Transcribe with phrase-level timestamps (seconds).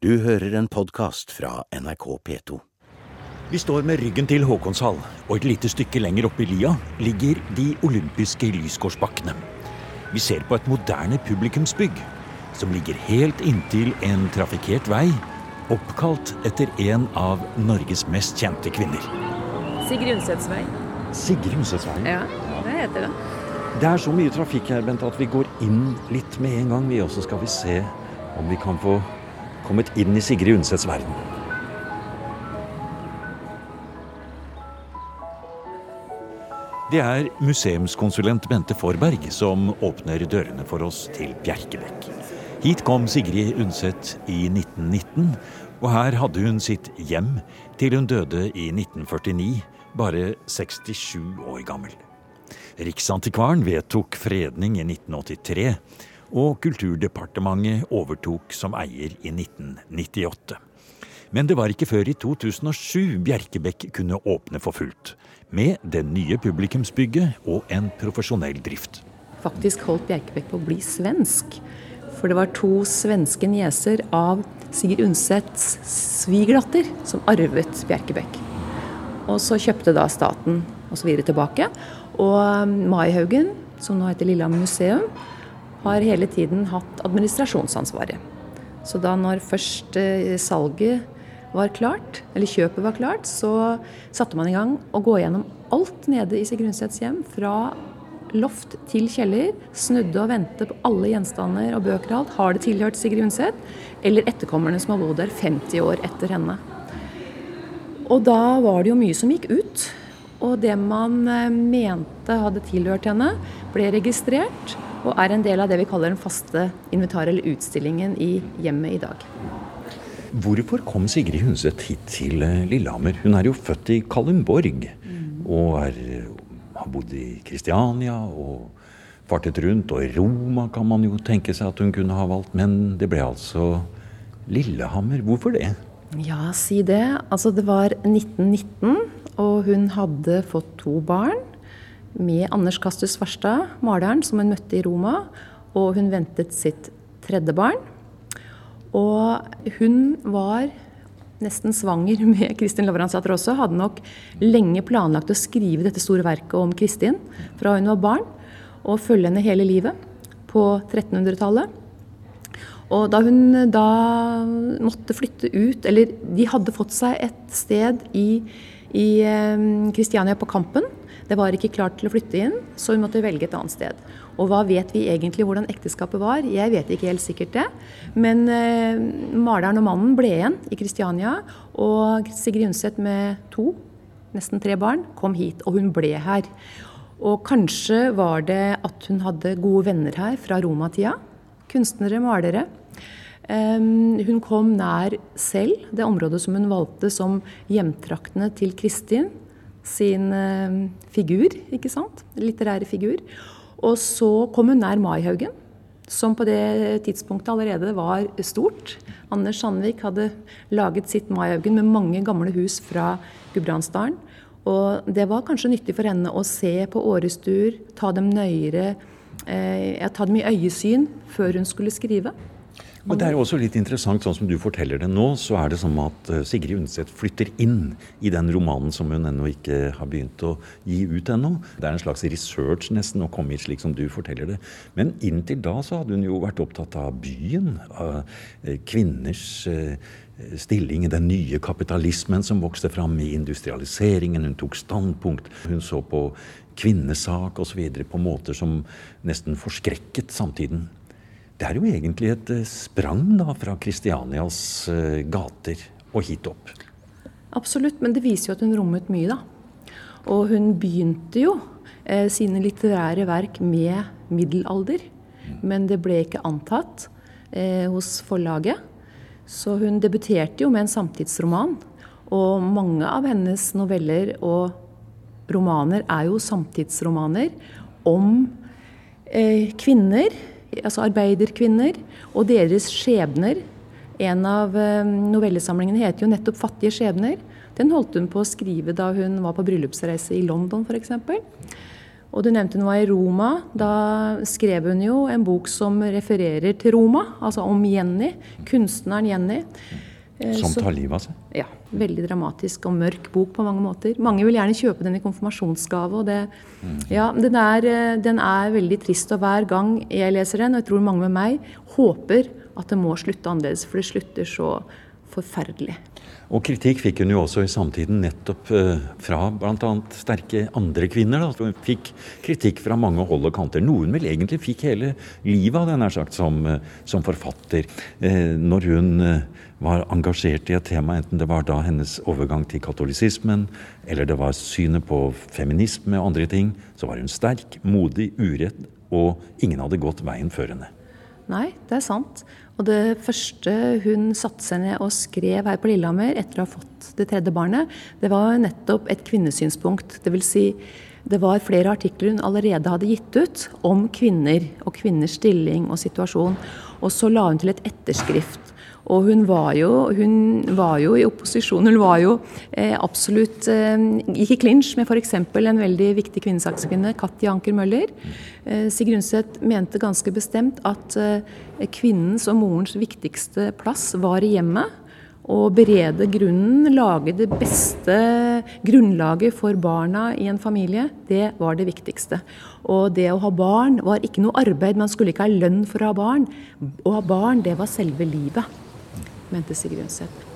[0.00, 2.56] Du hører en podkast fra NRK P2.
[3.50, 6.70] Vi står med ryggen til Håkonshall, og et lite stykke lenger oppe i lia
[7.04, 9.34] ligger de olympiske lysgårdsbakkene.
[10.14, 12.00] Vi ser på et moderne publikumsbygg
[12.56, 15.04] som ligger helt inntil en trafikkert vei,
[15.68, 19.04] oppkalt etter en av Norges mest kjente kvinner.
[19.84, 20.64] Sigrid Undsets vei.
[21.12, 22.08] Sigrid Undsetsveien.
[22.08, 22.24] Ja,
[22.64, 23.14] det heter det.
[23.84, 26.88] Det er så mye trafikk her, Bent, at vi går inn litt med en gang,
[26.88, 27.04] vi.
[27.04, 27.82] også, skal vi se
[28.40, 29.02] om vi kan få
[29.70, 31.38] kommet inn i Sigrid Undsets verden.
[36.90, 42.08] Det er museumskonsulent Bente Forberg som åpner dørene for oss til Bjerkebekk.
[42.64, 45.30] Hit kom Sigrid Undset i 1919,
[45.80, 47.36] og her hadde hun sitt hjem
[47.78, 49.62] til hun døde i 1949,
[49.94, 51.94] bare 67 år gammel.
[52.80, 55.76] Riksantikvaren vedtok fredning i 1983,
[56.30, 60.58] og Kulturdepartementet overtok som eier i 1998.
[61.30, 65.14] Men det var ikke før i 2007 Bjerkebekk kunne åpne for fullt.
[65.54, 69.02] Med det nye publikumsbygget og en profesjonell drift.
[69.42, 71.60] Faktisk holdt Bjerkebekk på å bli svensk.
[72.18, 74.42] For det var to svenske nieser av
[74.74, 78.38] Sigurd Undsets svigerdatter som arvet Bjerkebekk.
[79.30, 81.12] Og så kjøpte da staten osv.
[81.22, 81.70] tilbake.
[82.18, 85.06] Og Maihaugen, som nå heter Lillehammer museum,
[85.84, 88.18] har hele tiden hatt administrasjonsansvaret.
[88.86, 91.04] Så da når først eh, salget
[91.54, 93.78] var klart, eller kjøpet var klart, så
[94.14, 97.22] satte man i gang å gå gjennom alt nede i Sigrid hjem.
[97.34, 97.72] Fra
[98.36, 99.54] loft til kjeller.
[99.74, 102.34] Snudde og vendte på alle gjenstander og bøker og alt.
[102.38, 103.34] Har det tilhørt Sigrid
[104.02, 106.56] eller etterkommerne som har bodd der 50 år etter henne.
[108.10, 109.88] Og da var det jo mye som gikk ut.
[110.40, 113.34] Og det man eh, mente hadde tilhørt henne,
[113.74, 118.16] ble registrert og er en del av det vi kaller den faste inventar- eller utstillingen
[118.20, 119.24] i hjemmet i dag.
[120.30, 123.16] Hvorfor kom Sigrid Hundset hit til eh, Lillehammer?
[123.24, 124.84] Hun er jo født i Kalundborg
[125.50, 125.96] og er,
[126.76, 128.68] har bodd i Kristiania og
[129.30, 129.90] fartet rundt.
[129.90, 133.24] Og Roma kan man jo tenke seg at hun kunne ha valgt, men det ble
[133.24, 133.80] altså
[134.50, 135.24] Lillehammer.
[135.26, 135.72] Hvorfor det?
[136.22, 137.02] Ja, si det.
[137.30, 138.96] Altså det var 1919,
[139.40, 141.38] og hun hadde fått to barn
[142.18, 145.24] med Anders Castus Farstad, maleren som hun møtte i Roma.
[145.78, 146.90] Og hun ventet sitt
[147.24, 147.78] tredje barn.
[148.96, 149.46] Og
[149.78, 150.70] hun var
[151.40, 153.56] nesten svanger med Kristin Lavransdatter også.
[153.58, 154.00] Hadde nok
[154.42, 157.20] lenge planlagt å skrive dette store verket om Kristin
[157.60, 158.26] fra hun var barn.
[158.82, 160.08] Og følge henne hele livet
[160.50, 161.76] på 1300-tallet.
[162.90, 163.88] Og da hun da
[164.82, 168.42] måtte flytte ut, eller de hadde fått seg et sted i
[169.94, 170.88] Kristiania på Kampen,
[171.30, 173.98] det var ikke klart til å flytte inn, så hun måtte velge et annet sted.
[174.34, 176.42] Og hva vet vi egentlig hvordan ekteskapet var?
[176.42, 177.66] Jeg vet ikke helt sikkert det.
[178.18, 178.98] Men eh,
[179.38, 181.36] maleren og mannen ble igjen i Kristiania,
[181.78, 183.70] og Sigrid Undset med to,
[184.34, 185.62] nesten tre barn, kom hit.
[185.70, 186.48] Og hun ble her.
[187.22, 191.14] Og kanskje var det at hun hadde gode venner her fra romatida.
[191.70, 192.64] Kunstnere, malere.
[193.50, 197.38] Um, hun kom nær selv det området som hun valgte som
[197.70, 199.30] hjemtraktene til Kristin
[199.90, 200.76] sin eh,
[201.14, 202.24] figur, ikke sant?
[202.38, 203.18] Litterære figur.
[203.80, 205.54] Og så kom hun nær Maihaugen,
[206.10, 208.96] som på det tidspunktet allerede var stort.
[209.32, 210.30] Anders Sandvik hadde
[210.74, 213.14] laget sitt Maihaugen med mange gamle hus fra
[213.54, 214.18] Gudbrandsdalen.
[214.68, 218.94] Og det var kanskje nyttig for henne å se på årestuer, ta dem nøyere,
[219.46, 222.34] eh, ta dem i øyesyn før hun skulle skrive.
[223.08, 225.72] Men det er jo også litt interessant, sånn som du forteller det nå, så er
[225.72, 229.78] det som at eh, Sigrid Undset flytter inn i den romanen som hun ennå ikke
[229.96, 231.54] har begynt å gi ut ennå.
[231.78, 234.58] Det er en slags research nesten å komme hit slik som du forteller det.
[234.98, 239.96] Men inntil da så hadde hun jo vært opptatt av byen, av eh, kvinners eh,
[240.60, 244.44] stilling i den nye kapitalismen som vokste fram i industrialiseringen.
[244.44, 245.48] Hun tok standpunkt.
[245.64, 246.28] Hun så på
[246.80, 247.80] kvinnesak osv.
[248.12, 248.82] på måter som
[249.24, 250.88] nesten forskrekket samtiden.
[251.60, 255.76] Det er jo egentlig et eh, sprang da fra Kristianias eh, gater
[256.14, 256.70] og hit opp.
[257.52, 259.42] Absolutt, men det viser jo at hun rommet mye, da.
[260.32, 261.58] Og hun begynte jo
[262.08, 265.04] eh, sine litterære verk med middelalder.
[265.60, 267.10] Men det ble ikke antatt
[267.52, 268.80] eh, hos forlaget.
[269.44, 271.74] Så hun debuterte jo med en samtidsroman.
[272.32, 274.72] Og mange av hennes noveller og
[275.52, 277.52] romaner er jo samtidsromaner
[278.08, 278.46] om
[279.26, 280.32] eh, kvinner
[280.78, 281.98] altså arbeiderkvinner,
[282.34, 283.62] og deres skjebner.
[284.20, 287.40] En av eh, novellesamlingene heter jo nettopp 'Fattige skjebner'.
[287.78, 291.14] Den holdt hun på å skrive da hun var på bryllupsreise i London f.eks.
[292.30, 293.50] Og du nevnte hun var i Roma.
[293.74, 293.92] Da
[294.46, 298.34] skrev hun jo en bok som refererer til Roma, altså om Jenny.
[298.68, 299.62] Kunstneren Jenny.
[300.40, 301.40] Eh, som tar livet av seg?
[301.60, 301.66] Ja.
[301.90, 304.16] Veldig dramatisk og mørk bok på mange måter.
[304.22, 306.22] Mange vil gjerne kjøpe den i konfirmasjonsgave.
[306.22, 306.40] og det,
[306.80, 306.96] mm.
[307.12, 309.32] ja, den er, eh, den er, veldig trist.
[309.36, 312.48] Og hver gang jeg leser den, og jeg tror mange med meg, håper
[312.80, 313.84] at det må slutte annerledes.
[313.84, 314.70] For det slutter så
[315.32, 315.96] forferdelig.
[316.50, 319.90] Og kritikk fikk hun jo også i samtiden nettopp eh, fra bl.a.
[320.18, 321.44] sterke andre kvinner.
[321.44, 321.50] Da.
[321.62, 322.10] Hun fikk
[322.42, 323.84] kritikk fra mange hold og kanter.
[323.84, 325.12] Noen vel egentlig fikk hele
[325.46, 327.86] livet av det, sagt, som, eh, som forfatter.
[328.18, 329.10] Eh, når hun
[329.80, 333.68] var engasjert i et tema, enten det var da hennes overgang til katolisismen,
[334.10, 338.88] eller det var synet på feminisme og andre ting, så var hun sterk, modig, uredd,
[339.14, 340.90] og ingen hadde gått veien før henne.
[341.50, 342.44] Nei, det er sant.
[342.78, 343.72] Og det første
[344.04, 347.52] hun satte seg ned og skrev her på Lillehammer etter å ha fått det tredje
[347.52, 347.90] barnet,
[348.22, 350.20] det var nettopp et kvinnesynspunkt.
[350.24, 350.64] Det vil si,
[351.28, 356.00] det var flere artikler hun allerede hadde gitt ut om kvinner og kvinners stilling og
[356.00, 356.56] situasjon.
[357.02, 358.70] Og så la hun til et etterskrift
[359.10, 360.34] og hun var jo, hun
[360.78, 361.88] var jo i opposisjon.
[361.90, 362.36] Hun var jo
[362.70, 363.98] eh, absolutt eh,
[364.36, 365.34] gikk i klinsj med f.eks.
[365.34, 368.12] en veldig viktig kvinnesakskvinne, Katja Anker Møller.
[368.64, 371.42] Eh, Sigrid Undset mente ganske bestemt at eh,
[371.90, 374.98] kvinnens og morens viktigste plass var i hjemmet.
[375.50, 378.14] Å berede grunnen, lage det beste
[378.86, 382.38] grunnlaget for barna i en familie, det var det viktigste.
[382.86, 386.04] Og det å ha barn var ikke noe arbeid, man skulle ikke ha lønn for
[386.04, 386.46] å ha barn.
[386.78, 388.86] Å ha barn, det var selve livet
[389.54, 390.46] mente Sigrid Undset.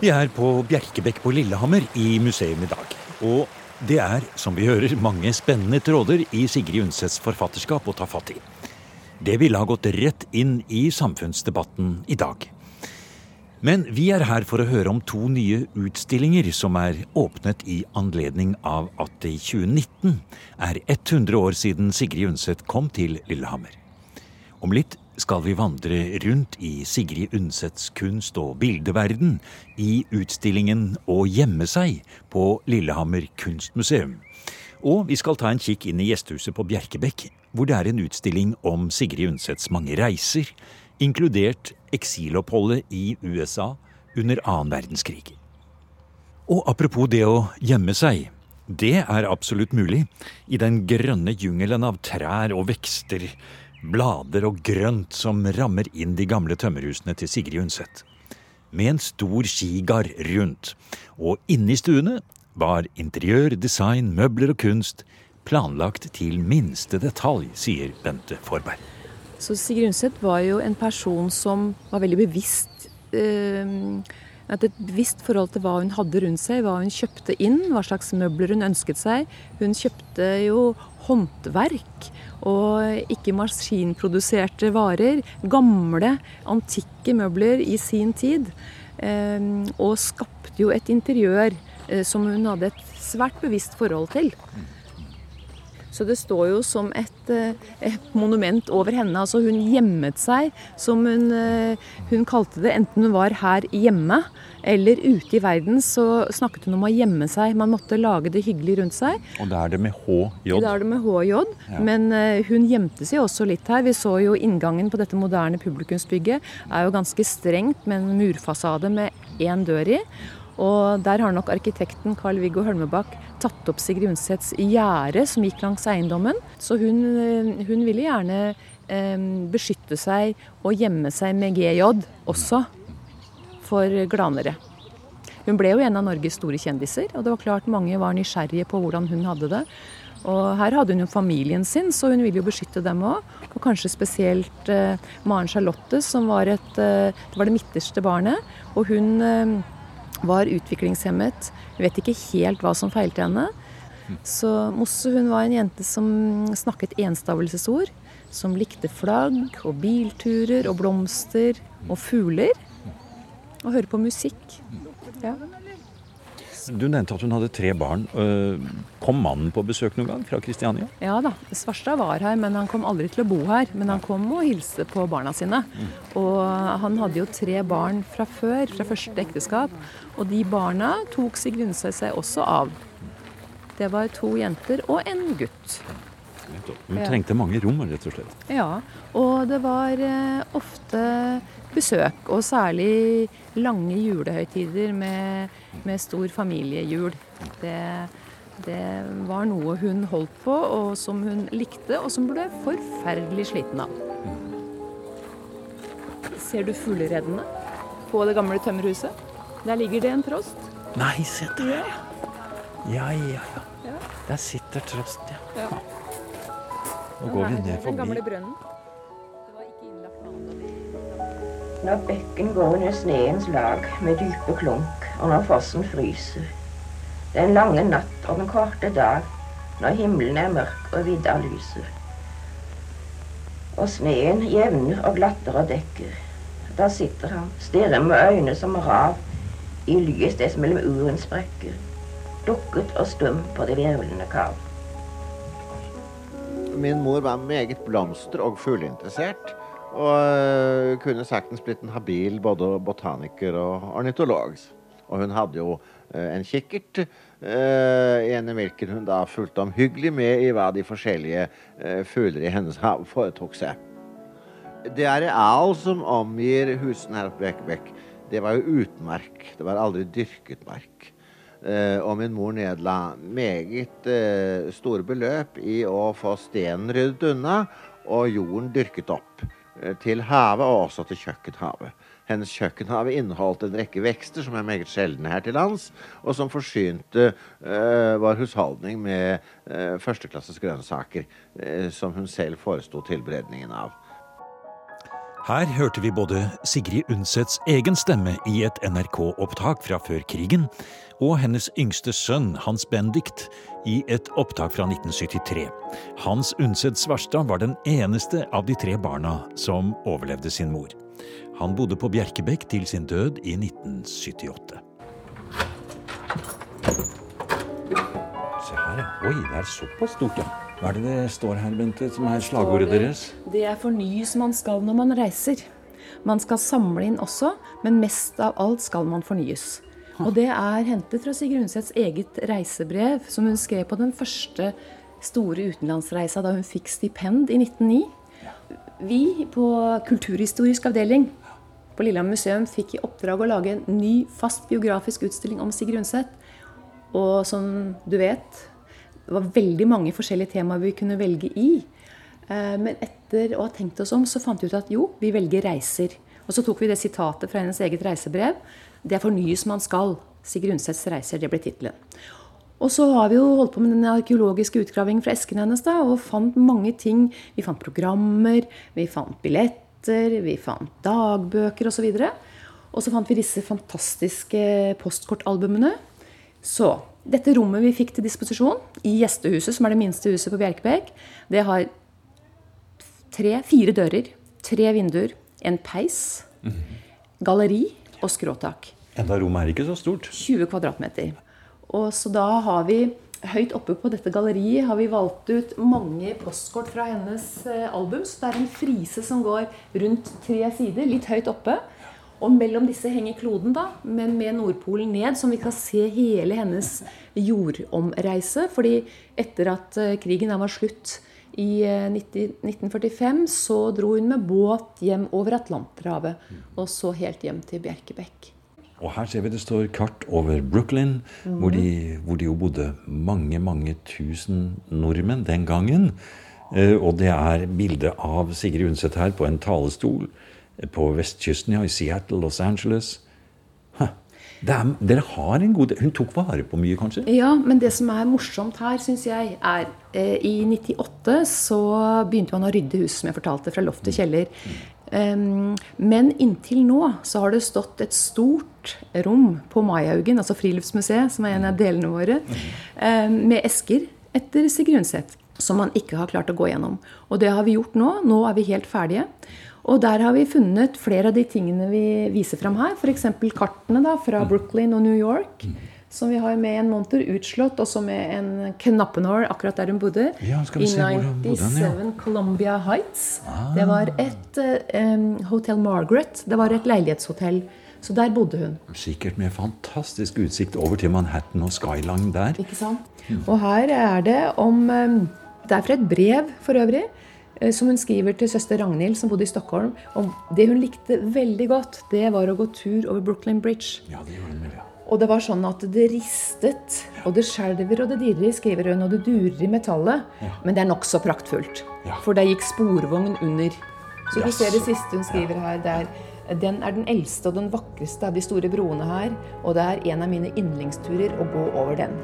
[0.00, 2.96] Vi er på Bjerkebekk på Lillehammer i museum i dag.
[3.24, 3.46] Og
[3.88, 8.34] det er, som vi hører, mange spennende tråder i Sigrid Undsets forfatterskap å ta fatt
[8.34, 8.40] i.
[9.24, 12.44] Det ville ha gått rett inn i samfunnsdebatten i dag.
[13.64, 17.78] Men vi er her for å høre om to nye utstillinger som er åpnet i
[17.96, 20.18] anledning av at det i 2019
[20.66, 23.72] er 100 år siden Sigrid Undset kom til Lillehammer.
[24.60, 29.38] Om litt skal vi vandre rundt i Sigrid Undsets kunst- og bildeverden
[29.76, 32.02] i utstillingen Å gjemme seg
[32.32, 34.18] på Lillehammer kunstmuseum.
[34.84, 38.02] Og vi skal ta en kikk inn i gjestehuset på Bjerkebekk, hvor det er en
[38.04, 40.50] utstilling om Sigrid Undsets mange reiser,
[41.00, 43.74] inkludert eksiloppholdet i USA
[44.16, 45.34] under annen verdenskrig.
[46.50, 48.28] Og apropos det å gjemme seg.
[48.64, 50.06] Det er absolutt mulig
[50.48, 53.26] i den grønne jungelen av trær og vekster
[53.92, 58.04] blader og grønt som rammer inn de gamle tømmerhusene til Sigrid Undset.
[58.74, 60.72] Med en stor skigard rundt,
[61.18, 62.18] og inne i stuene
[62.58, 65.04] var interiør, design, møbler og kunst
[65.44, 68.80] planlagt til minste detalj, sier Bente Forberg.
[69.38, 74.00] Så Sigrid Undset var jo en person som var veldig bevisst eh,
[74.52, 78.12] et bevisst forhold til hva hun hadde rundt seg, hva hun kjøpte inn, hva slags
[78.16, 79.30] møbler hun ønsket seg.
[79.60, 80.74] Hun kjøpte jo
[81.06, 82.10] håndverk
[82.48, 85.22] og ikke maskinproduserte varer.
[85.48, 86.18] Gamle,
[86.50, 88.50] antikke møbler i sin tid.
[89.02, 91.56] Ehm, og skapte jo et interiør
[91.88, 94.30] eh, som hun hadde et svært bevisst forhold til.
[95.94, 99.14] Så det står jo som et, eh, et, monument over henne.
[99.14, 100.50] Altså hun gjemmet seg,
[100.80, 101.76] som hun, eh,
[102.10, 102.74] hun, kalte det.
[102.74, 104.24] Enten hun var her hjemme
[104.64, 107.54] eller ute i verden, så snakket hun om å gjemme seg.
[107.54, 109.20] Man måtte lage det hyggelig rundt seg.
[109.40, 110.58] Og da er det med HJ?
[110.58, 111.34] Da er det med HJ.
[111.70, 111.80] Ja.
[111.84, 113.84] Men uh, hun gjemte seg også litt her.
[113.84, 118.90] Vi så jo inngangen på dette moderne publikumsbygget er jo ganske strengt med en murfasade
[118.90, 120.00] med én dør i.
[120.62, 125.86] Og der har nok arkitekten Carl-Viggo Hølmebakk tatt opp Sigrid Undsets gjerde som gikk langs
[125.90, 126.38] eiendommen.
[126.62, 128.38] Så hun, eh, hun ville gjerne
[128.88, 131.82] eh, beskytte seg og gjemme seg med GJ
[132.30, 132.64] også,
[133.64, 134.54] for glanere.
[135.44, 138.68] Hun ble jo en av Norges store kjendiser, og det var klart mange var nysgjerrige
[138.68, 139.62] på hvordan hun hadde det.
[140.24, 143.24] Og her hadde hun jo familien sin, så hun ville jo beskytte dem òg.
[143.52, 144.96] Og kanskje spesielt eh,
[145.28, 148.54] Maren Charlotte, som var, et, eh, det, var det midterste barnet.
[148.72, 149.52] Og hun eh,
[150.28, 151.50] var utviklingshemmet.
[151.80, 153.48] Vet ikke helt hva som feilte henne.
[154.26, 156.06] Så Mosse hun var en jente som
[156.56, 157.92] snakket enstavelsesord.
[158.34, 162.52] Som likte flagg og bilturer og blomster og fugler.
[163.64, 164.58] Og høre på musikk.
[165.22, 165.36] Ja.
[166.72, 168.06] Du nevnte at hun hadde tre barn.
[168.16, 168.62] Øh,
[169.02, 170.88] kom mannen på besøk noen gang fra Kristiania?
[171.02, 171.34] Ja da.
[171.52, 173.68] Svarstad var her, men han kom aldri til å bo her.
[173.74, 175.64] Men han kom og hilste på barna sine.
[176.16, 176.40] Og
[176.84, 179.74] han hadde jo tre barn fra før, fra første ekteskap.
[180.16, 182.72] Og de barna tok Sigrun seg også av.
[183.78, 185.80] Det var to jenter og en gutt.
[186.86, 188.44] Hun trengte mange rom, rett og slett.
[188.52, 188.80] Ja,
[189.16, 191.00] og det var eh, ofte
[191.74, 195.48] besøk, og særlig lange julehøytider med,
[195.84, 197.14] med stor familiejul.
[197.62, 197.78] Det,
[198.64, 198.80] Det
[199.26, 203.90] var noe hun holdt på, og som hun likte, og som ble forferdelig sliten av.
[206.38, 207.42] Ser du fuglereddene
[208.12, 209.10] på det gamle tømmerhuset?
[209.66, 210.54] Der ligger det en trost.
[211.00, 212.00] Nei, se der, ja.
[212.92, 213.42] Ja, ja,
[213.88, 213.96] ja.
[214.28, 215.38] Der sitter Trost, ja.
[215.64, 215.68] Ja.
[217.24, 218.30] Nå går vi ned Den gamle forbi.
[218.30, 218.54] brønnen.
[221.84, 226.46] Når bekken går under sneens lag med dype klunk, og når fossen fryser.
[227.34, 229.26] Den lange natt og den korte dag,
[229.82, 231.90] når himmelen er mørk og vidda lyser.
[233.76, 236.14] Og sneen jevner og glatter og dekker.
[236.78, 239.18] Da sitter han, stirrer med øyne som rav,
[239.86, 239.98] i
[240.38, 241.74] det som mellom uren sprekker.
[242.46, 244.56] Lukket og stum på det virvlende kav.
[246.74, 249.52] Min mor var meget blomster- og fugleinteressert.
[249.94, 254.58] Og øh, kunne saktens blitt en habil både botaniker og ornitolog.
[255.08, 255.78] Og hun hadde jo
[256.14, 257.04] øh, en kikkert,
[257.44, 261.42] en i hvilken hun da fulgte omhyggelig med i hva de forskjellige
[262.08, 263.82] fugler i hennes hav foretok seg.
[264.96, 267.90] Det areal som omgir husene her på Bekkebekk,
[268.32, 269.44] det var jo utmark.
[269.58, 271.12] Det var aldri dyrket mark.
[271.64, 277.62] Eh, og min mor nedla meget eh, store beløp i å få stenen ryddet unna
[278.04, 279.46] og jorden dyrket opp.
[279.84, 281.92] Eh, til havet og også til kjøkkenhavet.
[282.24, 285.90] Hennes kjøkkenhave inneholdt en rekke vekster som er meget sjeldne her til lands,
[286.22, 287.26] og som forsynte
[287.60, 291.26] uh, vår husholdning med uh, førsteklasses grønnsaker,
[291.60, 293.92] uh, som hun selv foresto tilberedningen av.
[295.44, 300.64] Her hørte vi både Sigrid Undsets egen stemme i et NRK-opptak fra før krigen,
[301.20, 303.50] og hennes yngste sønn Hans Bendikt
[303.84, 305.66] i et opptak fra 1973.
[306.24, 310.88] Hans Undset Svarstad var den eneste av de tre barna som overlevde sin mor.
[311.60, 314.80] Han bodde på Bjerkebekk til sin død i 1978.
[318.64, 319.10] Se her, ja.
[319.28, 320.63] Oi, det er såpass stort, ja.
[320.80, 323.28] Hva er det det står her, Bente, som er slagordet deres?
[323.52, 325.62] Det er fornyes man skal når man reiser.
[326.26, 327.52] Man skal samle inn også,
[327.84, 329.78] men mest av alt skal man fornyes.
[330.22, 334.72] Og det er hentet fra Sigrid Undsets eget reisebrev, som hun skrev på den første
[335.24, 338.02] store utenlandsreisa da hun fikk stipend i 1909.
[339.06, 339.70] Vi på
[340.06, 341.28] Kulturhistorisk avdeling
[341.94, 346.02] på Lillehammer museum fikk i oppdrag å lage en ny fast biografisk utstilling om Sigrid
[346.02, 346.30] Undset.
[347.14, 348.64] Og som du vet,
[349.24, 351.70] det var veldig mange forskjellige temaer vi kunne velge i.
[352.48, 355.32] Eh, Men etter å ha tenkt oss om, så fant vi ut at jo, vi
[355.32, 356.16] velger reiser.
[356.44, 358.58] Og så tok vi det sitatet fra hennes eget reisebrev.
[359.02, 360.18] Det er fornyes man skal.
[360.44, 361.96] Sigrid Undsets reiser, det ble tittelen.
[362.84, 365.94] Og så har vi jo holdt på med den arkeologiske utgravingen fra esken hennes da,
[366.04, 367.30] og fant mange ting.
[367.56, 372.10] Vi fant programmer, vi fant billetter, vi fant dagbøker osv.
[372.10, 372.28] Og, så
[372.92, 374.64] og så fant vi disse fantastiske
[375.00, 375.94] postkortalbumene.
[376.60, 376.92] Så
[377.24, 381.12] dette rommet vi fikk til disposisjon i gjestehuset, som er det minste huset på Bjerkebekk,
[381.52, 381.86] det har
[383.34, 384.28] tre, fire dører,
[384.64, 386.44] tre vinduer, en peis,
[387.44, 387.86] galleri
[388.20, 388.92] og skråtak.
[389.20, 390.28] Enda rommet er ikke så stort.
[390.32, 391.32] 20 kvadratmeter.
[391.94, 393.04] Og så da har vi
[393.44, 398.22] Høyt oppe på dette galleriet har vi valgt ut mange postkort fra hennes eh, album.
[398.24, 399.66] Så det er en frise som går
[400.00, 401.74] rundt tre sider, litt høyt oppe.
[402.42, 406.58] Og mellom disse henger kloden, da, men med Nordpolen ned, som vi kan se hele
[406.58, 406.96] hennes
[407.38, 408.66] jordomreise.
[408.74, 408.98] Fordi
[409.38, 411.18] etter at eh, krigen var slutt
[411.60, 416.50] i eh, 90 1945, så dro hun med båt hjem over Atlanterhavet.
[416.74, 418.50] Og så helt hjem til Bjerkebekk.
[419.02, 422.92] Og her ser vi det står kart over Brooklyn, hvor, de, hvor de jo bodde
[423.06, 426.12] mange, mange tusen nordmenn den gangen.
[426.74, 430.53] Eh, og det er bilde av Sigrid Undset her på en talestol eh,
[430.94, 433.18] på vestkysten, ja, i Seattle, Los Angeles.
[434.64, 437.26] Det er, dere har en god del Hun tok vare på mye, kanskje?
[437.32, 441.80] Ja, men det som er morsomt her, syns jeg, er eh, I 98 så
[442.30, 444.48] begynte man å rydde hus, som jeg fortalte, fra loft til kjeller.
[445.12, 451.34] Um, men inntil nå så har det stått et stort rom på Maihaugen, altså Friluftsmuseet,
[451.34, 452.40] som er en av delene våre,
[452.96, 456.96] um, med esker etter Sigrid Undset, som man ikke har klart å gå gjennom.
[457.28, 458.16] Og det har vi gjort nå.
[458.26, 459.28] Nå er vi helt ferdige.
[459.84, 462.94] Og der har vi funnet flere av de tingene vi viser fram her.
[462.96, 463.26] F.eks.
[463.52, 465.66] kartene da, fra Brooklyn og New York.
[466.14, 470.28] Som vi har med en monter utslått, også med en knappenål akkurat der hun bodde.
[470.46, 471.88] Ja, skal vi I se hvor hun bodde hen, ja.
[471.90, 473.24] 97 Columbia Heights.
[473.74, 474.60] Det var et
[474.94, 476.44] um, Hotel Margaret.
[476.46, 477.64] Det var et leilighetshotell.
[478.04, 478.78] Så der bodde hun.
[478.94, 482.54] Sikkert med fantastisk utsikt over til Manhattan og Skyline der.
[482.62, 483.10] Ikke sant?
[483.48, 485.20] Og her er det om um,
[485.64, 487.06] Det er fra et brev, for øvrig,
[487.72, 489.92] som hun skriver til søster Ragnhild, som bodde i Stockholm.
[490.14, 494.02] om det hun likte veldig godt, det var å gå tur over Brooklyn Bridge.
[494.10, 494.88] Ja, det gjorde hun vel, ja.
[495.12, 499.04] Og det var sånn at det ristet, og det skjelver og det dirrer, skriver hun,
[499.04, 500.24] og det durer i metallet.
[500.64, 501.82] Men det er nokså praktfullt.
[502.08, 502.16] Ja.
[502.24, 503.74] For det gikk sporvogn under.
[504.32, 505.82] Så du ser det siste hun skriver her.
[505.84, 506.08] Det er,
[506.62, 509.34] den er den eldste og den vakreste av de store broene her.
[509.62, 512.16] Og det er en av mine yndlingsturer å gå over den.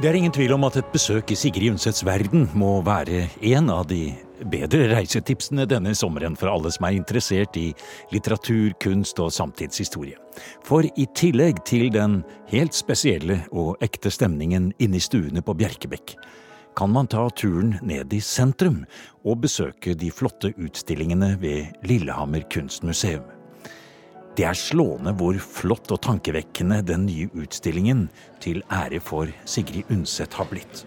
[0.00, 3.66] Det er ingen tvil om at et besøk i Sigrid Undsets verden må være en
[3.68, 4.14] av de
[4.48, 7.66] bedre reisetipsene denne sommeren for alle som er interessert i
[8.08, 10.16] litteratur, kunst og samtidshistorie.
[10.64, 16.14] For i tillegg til den helt spesielle og ekte stemningen inne i stuene på Bjerkebekk,
[16.80, 18.86] kan man ta turen ned i sentrum
[19.20, 23.28] og besøke de flotte utstillingene ved Lillehammer kunstmuseum.
[24.40, 28.06] Det er slående hvor flott og tankevekkende den nye utstillingen
[28.40, 30.86] til ære for Sigrid Undset har blitt.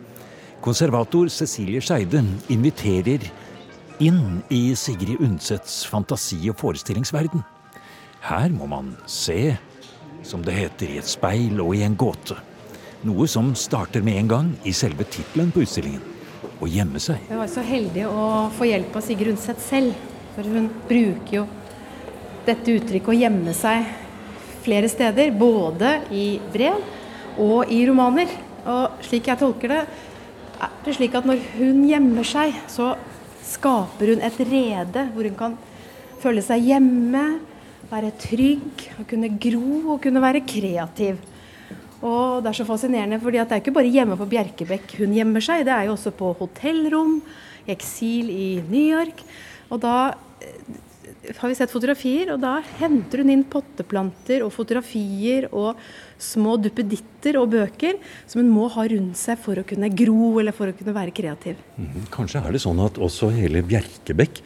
[0.65, 3.27] Konservator Cecilie Skeide inviterer
[4.01, 7.45] inn i Sigrid Undsets fantasi- og forestillingsverden.
[8.25, 9.53] Her må man se,
[10.25, 12.39] som det heter, i et speil og i en gåte.
[13.05, 16.01] Noe som starter med en gang i selve tittelen på utstillingen
[16.57, 17.21] å gjemme seg.
[17.29, 20.09] Jeg var så heldig å få hjelp av Sigrid Undset selv.
[20.33, 21.51] For hun bruker jo
[22.47, 23.87] dette uttrykket å gjemme seg
[24.63, 25.31] flere steder.
[25.35, 26.79] Både i brev
[27.41, 28.31] og i romaner.
[28.63, 29.81] Og slik jeg tolker det,
[30.63, 32.93] er det slik at når hun gjemmer seg, så
[33.43, 35.57] skaper hun et rede hvor hun kan
[36.23, 37.23] føle seg hjemme,
[37.91, 41.19] være trygg, og kunne gro og kunne være kreativ.
[42.03, 45.43] Og det er så fascinerende, fordi det er ikke bare hjemme på Bjerkebekk hun gjemmer
[45.43, 47.19] seg, det er jo også på hotellrom,
[47.63, 49.21] i eksil i New York.
[49.71, 50.13] Og da
[51.37, 55.79] har vi sett fotografier, og da henter hun inn potteplanter og fotografier og
[56.21, 60.55] små duppeditter og bøker som hun må ha rundt seg for å kunne gro eller
[60.55, 61.59] for å kunne være kreativ.
[61.77, 62.07] Mhm.
[62.13, 64.41] Kanskje er det sånn at også hele Bjerkebekk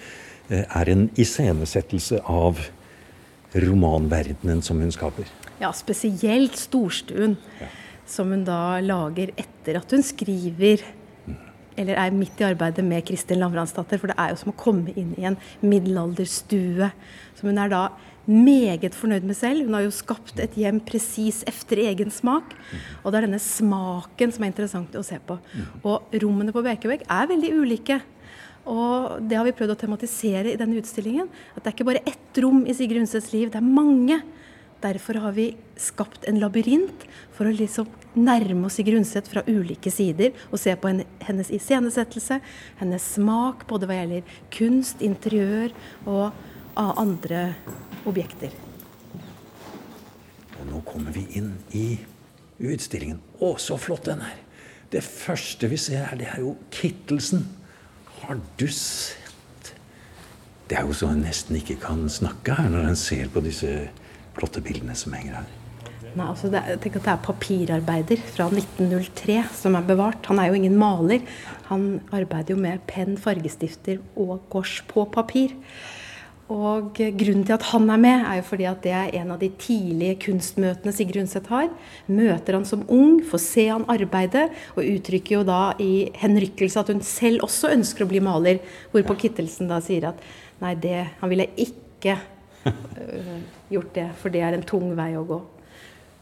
[0.50, 2.62] eh, er en iscenesettelse av
[3.56, 5.28] romanverdenen som hun skaper.
[5.62, 7.38] Ja, spesielt storstuen,
[8.08, 10.84] som hun da lager etter at hun skriver
[11.78, 14.02] eller er midt i arbeidet med Kristin Lavransdatter.
[14.02, 16.92] For det er jo som å komme inn i en middelalderstue.
[17.38, 17.84] Som hun er da
[18.28, 19.66] meget fornøyd med selv.
[19.66, 22.56] Hun har jo skapt et hjem presis efter egen smak.
[23.04, 25.40] Og det er denne smaken som er interessant å se på.
[25.88, 28.02] Og rommene på Bjerkebekk er veldig ulike.
[28.68, 31.30] Og det har vi prøvd å tematisere i denne utstillingen.
[31.56, 34.20] At det er ikke bare ett rom i Sigrid Undsets liv, det er mange.
[34.84, 39.92] Derfor har vi skapt en labyrint for å liksom nærme oss Sigrid Undset fra ulike
[39.94, 40.92] sider og se på
[41.28, 42.40] hennes iscenesettelse,
[42.80, 45.76] hennes smak både hva gjelder kunst, interiør
[46.08, 46.32] og
[46.78, 47.52] andre
[48.08, 48.54] objekter.
[50.58, 51.88] Og nå kommer vi inn i
[52.58, 53.20] utstillingen.
[53.42, 54.44] Å, så flott den er!
[54.92, 57.44] Det første vi ser her, det er jo Kittelsen.
[58.22, 59.74] Har du sett?
[60.68, 63.72] Det er jo så en nesten ikke kan snakke her når en ser på disse
[64.38, 65.57] flotte bildene som henger her.
[66.16, 70.26] Nei, altså det, er- tenk at det er papirarbeider fra 1903 som er bevart.
[70.32, 71.22] Han er jo ingen maler.
[71.68, 75.54] Han arbeider jo med penn, fargestifter og kors på papir.
[76.48, 79.40] Og grunnen til at han er med, er jo fordi at det er en av
[79.42, 81.68] de tidlige kunstmøtene Sigrid Undset har.
[82.08, 84.46] Møter han som ung, får se han arbeide,
[84.78, 88.62] og uttrykker jo da i henrykkelse at hun selv også ønsker å bli maler.
[88.94, 90.24] Hvorpå Kittelsen da sier at
[90.64, 93.38] nei, det, han ville ikke uh,
[93.76, 95.42] gjort det, for det er en tung vei å gå.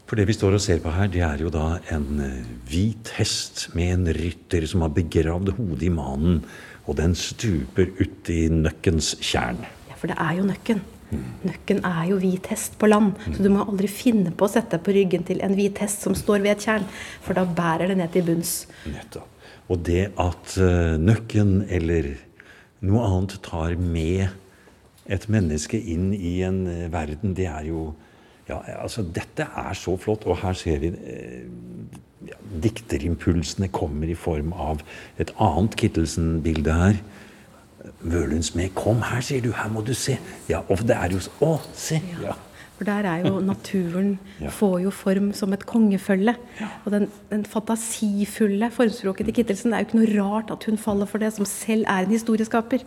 [0.06, 3.10] For det vi står og ser på her, det er jo da en eh, hvit
[3.16, 6.44] hest med en rytter som har begravd hodet i manen,
[6.86, 9.64] og den stuper uti nøkkens tjern.
[9.90, 10.84] Ja, for det er jo nøkken.
[11.46, 14.76] Nøkken er jo hvit hest på land, så du må aldri finne på å sette
[14.76, 16.86] deg på ryggen til en hvit hest som står ved et tjern,
[17.22, 18.54] for da bærer det ned til bunns.
[18.90, 19.30] Nettopp.
[19.70, 22.12] Og det at eh, nøkken eller
[22.86, 24.28] noe annet tar med
[25.10, 27.88] et menneske inn i en eh, verden, det er jo
[28.48, 30.26] Ja, altså, dette er så flott.
[30.26, 31.46] Og her ser vi eh,
[32.28, 34.82] ja, Dikterimpulsene kommer i form av
[35.18, 37.00] et annet Kittelsen-bilde her.
[38.00, 39.50] Vølunds med 'Kom her', sier du.
[39.52, 40.18] 'Her må du se'.
[40.48, 42.00] Ja, og det er jo så Å, se!
[42.22, 42.32] Ja.
[42.76, 44.48] For der er jo naturen Ja.
[44.48, 46.34] får jo form som et kongefølge.
[46.84, 50.78] Og den, den fantasifulle formspråket til Kittelsen, det er jo ikke noe rart at hun
[50.78, 52.78] faller for det, som selv er en historieskaper.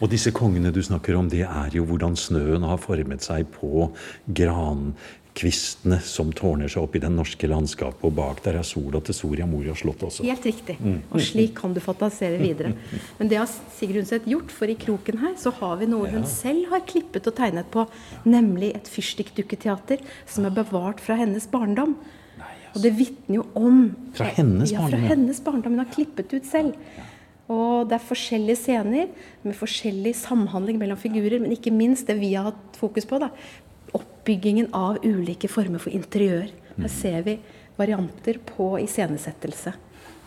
[0.00, 3.90] Og disse kongene du snakker om, det er jo hvordan snøen har formet seg på
[4.32, 8.02] grankvistene som tårner seg opp i den norske landskapet.
[8.08, 10.24] Og bak der er sola til Soria Moria slott også.
[10.24, 10.78] Helt riktig.
[11.12, 12.72] Og slik kan du fantasere videre.
[13.18, 16.24] Men det har Sigrid Undset gjort, for i kroken her så har vi noe hun
[16.28, 17.84] selv har klippet og tegnet på,
[18.24, 21.98] nemlig et fyrstikkdukketeater som er bevart fra hennes barndom.
[22.70, 23.80] Og det vitner jo om
[24.14, 24.84] Fra hennes barndom?
[24.86, 25.72] ja, fra hennes barndom.
[25.74, 26.76] Hun har klippet ut selv.
[27.50, 29.10] Og det er forskjellige scener
[29.42, 33.18] med forskjellig samhandling mellom figurer, men ikke minst det vi har hatt fokus på.
[33.18, 33.32] da,
[33.96, 36.50] oppbyggingen av ulike former for interiør.
[36.80, 37.38] Her ser vi
[37.80, 39.72] varianter på iscenesettelse.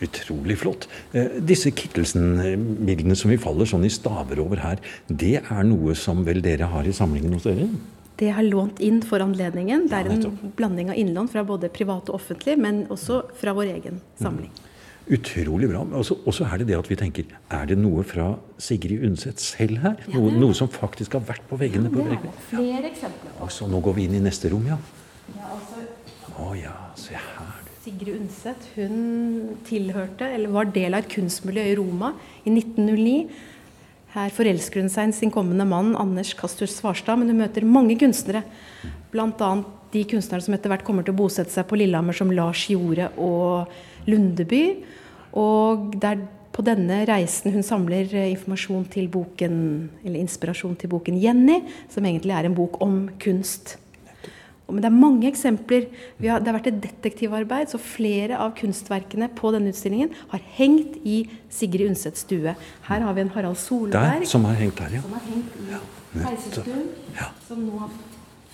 [0.03, 0.87] Utrolig flott.
[1.13, 6.25] Eh, disse Kittelsen-bildene som vi faller sånn i staver over her, det er noe som
[6.27, 7.69] vel dere har i samlingen hos dere?
[8.19, 9.87] Det har lånt inn for anledningen.
[9.89, 13.71] Det er en blanding av innlån fra både privat og offentlig, men også fra vår
[13.77, 14.51] egen samling.
[15.11, 15.81] Utrolig bra.
[15.83, 19.81] Og så er det det at vi tenker Er det noe fra Sigrid Undset selv
[19.83, 19.97] her?
[20.13, 21.91] Noe, noe, som faktisk har vært på veggene?
[21.91, 23.43] Ja, det er flere eksempler på.
[23.47, 24.79] Altså, nå går vi inn i neste rom, ja.
[25.35, 25.83] Ja, altså,
[26.39, 27.59] Å ja, se her.
[27.83, 32.13] Sigrid Undset hun tilhørte, eller var del av et kunstmiljø i Roma
[32.47, 33.17] i 1909.
[34.13, 37.97] Her forelsker hun seg i sin kommende mann Anders Kastur Svarstad, men hun møter mange
[37.99, 38.45] kunstnere.
[39.13, 39.49] Bl.a.
[39.93, 43.11] de kunstnerne som etter hvert kommer til å bosette seg på Lillehammer, som Lars Jorde
[43.21, 43.69] og
[44.09, 44.63] Lundeby.
[45.37, 49.55] Og det er på denne reisen hun samler informasjon til boken,
[50.03, 53.77] eller inspirasjon til boken 'Jenny', som egentlig er en bok om kunst.
[54.69, 55.85] Men det er mange eksempler.
[56.23, 60.95] Har, det har vært et detektivarbeid, så flere av kunstverkene på denne utstillingen har hengt
[61.03, 62.55] i Sigrid Undsets stue.
[62.87, 65.03] Her har vi en Harald Solberg der, som har hengt der, ja.
[65.03, 65.83] Som har hengt i ja,
[66.15, 67.29] peisestuen, ja.
[67.47, 67.93] som nå har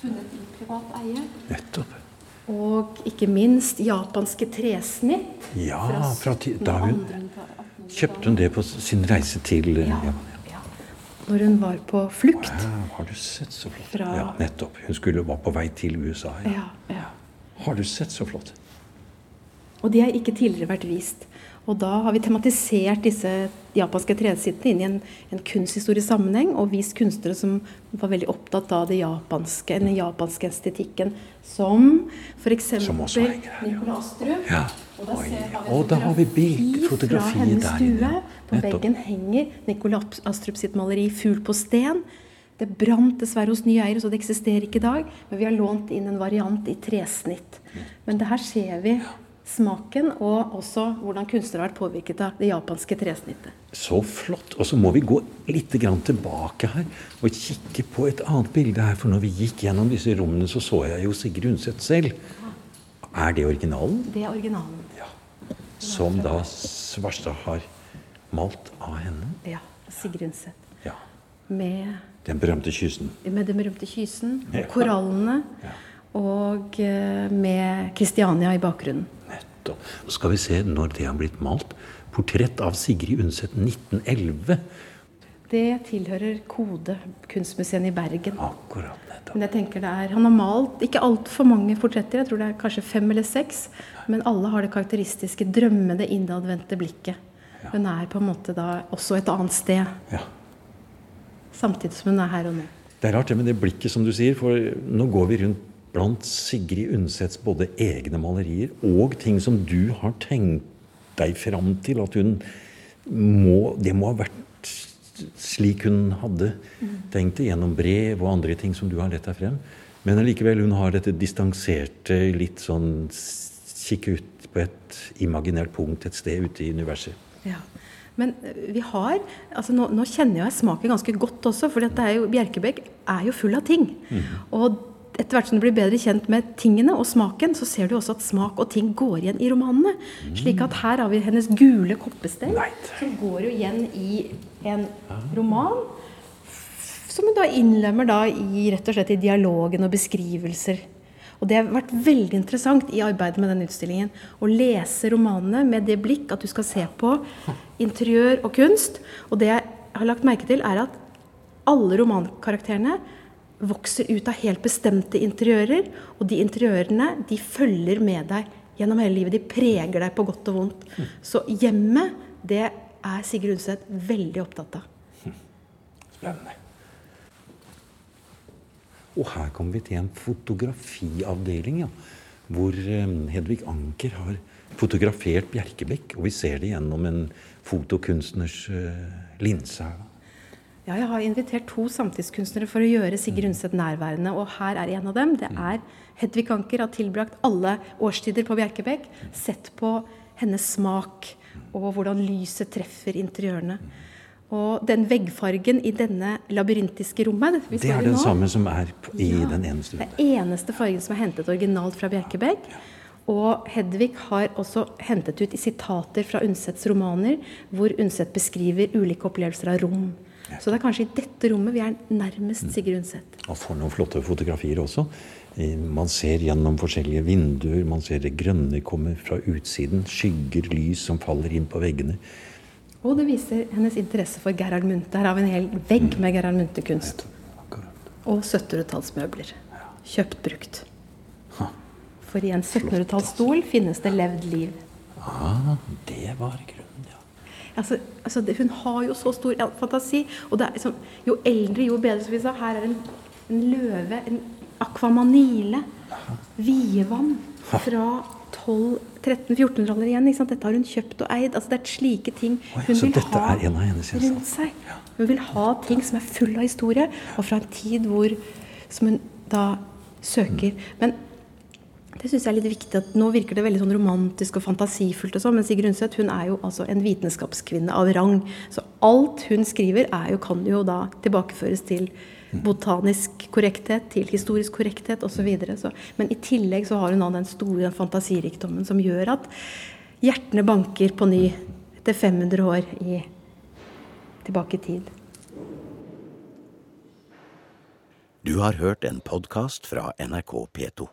[0.02, 1.26] funnet i privat eie.
[1.50, 1.98] Nettopp.
[2.50, 5.52] Og ikke minst japanske tresnitt.
[5.60, 5.84] Ja,
[6.18, 6.34] fra,
[6.66, 7.04] da hun
[7.90, 9.86] kjøpte hun det på sin reise til ja.
[9.90, 10.26] Japan
[11.30, 12.50] når hun var på flukt.
[12.50, 13.90] Ja, har du sett så flott?
[13.92, 14.08] Fra...
[14.18, 14.78] Ja, nettopp.
[14.88, 16.34] Hun skulle var på vei til USA.
[16.46, 16.66] Ja.
[16.90, 17.06] Ja,
[17.66, 18.54] har du sett så flott?
[19.84, 21.29] Og de har ikke tidligere vært vist.
[21.70, 23.32] Og da har vi tematisert disse
[23.78, 24.96] japanske tresittene inn i en,
[25.30, 27.60] en, kunsthistorisk sammenheng, og vist kunstnere som
[27.92, 31.14] var veldig opptatt av det japanske, den japanske estetikken,
[31.46, 32.10] som
[32.42, 32.72] f.eks.
[32.90, 34.50] Nicola Astrup.
[34.50, 34.64] Ja.
[35.00, 38.10] Og da, ser, og da har vi bild, der fra hennes stue.
[38.50, 38.82] På Nettopp.
[38.82, 42.02] veggen henger Nicola Astrup sitt maleri 'Fugl på sten'.
[42.60, 45.06] Det brant dessverre hos nye eiere, så det eksisterer ikke i dag.
[45.30, 47.62] Men vi har lånt inn en variant i tresnitt.
[48.10, 48.98] Men det her ser vi
[49.50, 53.56] smaken, og også hvordan kunstnere har vært påvirket av det japanske tresnittet.
[53.76, 54.56] Så flott.
[54.58, 56.86] Og så må vi gå litt tilbake her
[57.22, 58.98] og kikke på et annet bilde her.
[58.98, 62.14] For når vi gikk gjennom disse rommene, så så jeg jo Sigrid Undset selv.
[63.14, 64.04] Er det originalen?
[64.14, 64.80] Det er originalen.
[64.98, 65.10] Ja.
[65.80, 67.62] Som da Svarstad har
[68.36, 69.34] malt av henne?
[69.50, 69.62] Ja.
[69.90, 70.54] Sigrid Undset.
[70.86, 70.96] Ja.
[71.48, 73.10] Med Den berømte kysen?
[73.26, 74.44] Med den berømte kysen.
[74.54, 75.42] Og korallene.
[75.64, 75.78] Ja.
[76.20, 79.06] Og eh, med Kristiania i bakgrunnen.
[79.70, 80.06] Nettopp.
[80.06, 81.76] Så skal vi se når det har blitt malt.
[82.16, 84.58] Portrett av Sigrid Undset 1911.
[85.50, 86.96] Det tilhører Kode
[87.30, 88.38] kunstmuseet i Bergen.
[88.38, 89.06] Akkurat.
[89.34, 92.50] Men jeg tenker det er, Han har malt ikke altfor mange portretter, jeg tror det
[92.50, 93.68] er kanskje fem eller seks.
[94.08, 97.18] Men alle har det karakteristiske drømmende, innadvendte blikket.
[97.64, 97.72] Ja.
[97.74, 99.86] Hun er på en måte da også et annet sted.
[100.14, 100.22] Ja.
[101.54, 102.68] Samtidig som hun er her og nå.
[103.00, 104.38] Det er rart det med det blikket, som du sier.
[104.38, 109.92] For nå går vi rundt blant Sigrid Undsets både egne malerier og ting som du
[110.02, 110.68] har tenkt
[111.20, 112.38] deg fram til at hun
[113.10, 114.70] må Det må ha vært
[115.40, 116.52] slik hun hadde
[117.12, 119.58] tenkt det, gjennom brev og andre ting som du har lett deg frem.
[120.06, 126.18] Men allikevel, hun har dette distanserte, litt sånn kikke ut på et imaginært punkt et
[126.18, 127.18] sted ute i universet.
[127.48, 127.60] Ja.
[128.20, 129.18] Men eh, vi har
[129.56, 131.86] altså nå, nå kjenner jeg smaken ganske godt også, for
[132.32, 133.90] Bjerkebekk er jo full av ting.
[134.10, 134.24] Mm.
[134.56, 134.80] Og
[135.20, 138.16] etter hvert som du blir bedre kjent med tingene og smaken, så ser du også
[138.16, 139.96] at smak og ting går igjen i romanene.
[140.00, 140.36] Mm.
[140.40, 142.56] Slik at her har vi hennes gule koppestell,
[143.00, 144.22] som går jo igjen i
[144.70, 144.86] en
[145.36, 145.84] roman.
[147.10, 150.86] Som hun da innlemmer da i, rett og slett i dialogen og beskrivelser.
[151.40, 154.10] Og det har vært veldig interessant i arbeidet med den utstillingen
[154.44, 157.16] å lese romanene med det blikk at du skal se på
[157.80, 159.00] interiør og kunst.
[159.32, 159.64] Og det jeg
[159.96, 161.00] har lagt merke til, er at
[161.70, 163.00] alle romankarakterene
[163.60, 165.90] vokser ut av helt bestemte interiører.
[166.20, 168.48] Og de interiørene de følger med deg
[168.80, 169.36] gjennom hele livet.
[169.36, 170.88] De preger deg på godt og vondt.
[171.26, 174.88] Så hjemmet, det er Sigurd Undset veldig opptatt av.
[176.16, 176.56] Spennende.
[179.20, 181.90] Og her kommer vi til en fotografiavdeling, ja,
[182.54, 184.38] hvor eh, Hedvig Anker har
[184.80, 186.16] fotografert Bjerkebekk.
[186.18, 187.24] Og vi ser det gjennom en
[187.68, 189.02] fotokunstners uh,
[189.44, 189.98] linse her.
[190.90, 194.32] Ja, jeg har invitert to samtidskunstnere for å gjøre Sigrid Undset nærværende.
[194.34, 195.36] Og her er en av dem.
[195.38, 195.84] Det er
[196.18, 196.82] Hedvig Anker.
[196.82, 199.04] Har tilbrakt alle årstider på Bjerkebekk.
[199.38, 200.00] Sett på
[200.40, 201.28] hennes smak
[201.78, 203.76] og hvordan lyset treffer interiørene.
[204.50, 209.28] Og den veggfargen i denne labyrintiske rommet Det er den nå, samme som er i
[209.30, 210.00] ja, den eneste.
[210.00, 212.66] Det er eneste fargen som er hentet originalt fra Bjerkebekk.
[213.30, 217.38] Og Hedvig har også hentet ut i sitater fra Undsets romaner,
[217.70, 220.10] hvor Undset beskriver ulike opplevelser av rom.
[220.58, 223.38] Så det er kanskje i dette rommet vi er nærmest Sigrid Undset.
[223.48, 225.06] Og får noen flotte fotografier også.
[225.94, 230.06] Man ser gjennom forskjellige vinduer, man ser det grønne komme fra utsiden.
[230.10, 232.18] Skygger, lys som faller inn på veggene.
[233.00, 235.16] Og det viser hennes interesse for Gerhard Munthe.
[235.16, 237.26] Her har vi en hel vegg med Gerhard Munthe-kunst.
[238.26, 239.54] Og 1700-tallsmøbler.
[240.10, 240.84] Kjøpt brukt.
[242.30, 244.76] For i en 1700-tallsstol finnes det levd liv.
[245.20, 245.76] Ah,
[246.08, 246.79] det var ja.
[247.78, 250.26] Altså, altså det, hun har jo så stor fantasi.
[250.50, 250.96] Og det er liksom,
[251.28, 252.56] jo eldre, jo bedre, som vi sa.
[252.60, 252.98] Her er en,
[253.50, 254.42] en løve, en
[254.80, 255.84] akvamanile,
[256.58, 257.36] vievann
[257.70, 258.06] fra
[258.56, 260.30] 1200-1300-1400-tallet igjen.
[260.50, 261.54] Dette har hun kjøpt og eid.
[261.54, 262.98] Altså, det er slike ting Oi, vil
[263.92, 264.88] hennes rundt seg.
[265.20, 268.34] Hun vil ha ting som er full av historie, og fra en tid hvor
[268.90, 269.20] som hun
[269.52, 269.66] da
[270.26, 270.78] søker.
[271.02, 271.14] Men
[272.20, 273.00] det syns jeg er litt viktig.
[273.00, 276.32] at Nå virker det veldig sånn romantisk og fantasifullt, og sånn, men Sigrid Undset hun
[276.34, 278.42] er jo altså en vitenskapskvinne av rang.
[278.74, 282.10] Så alt hun skriver, er jo, kan jo da tilbakeføres til
[282.66, 285.48] botanisk korrekthet, til historisk korrekthet osv.
[286.18, 289.48] Men i tillegg så har hun da den store den fantasirikdommen som gjør at
[290.26, 291.46] hjertene banker på ny
[292.02, 293.22] etter 500 år i,
[294.48, 295.14] tilbake i tid.
[298.44, 301.08] Du har hørt en podkast fra NRK P2.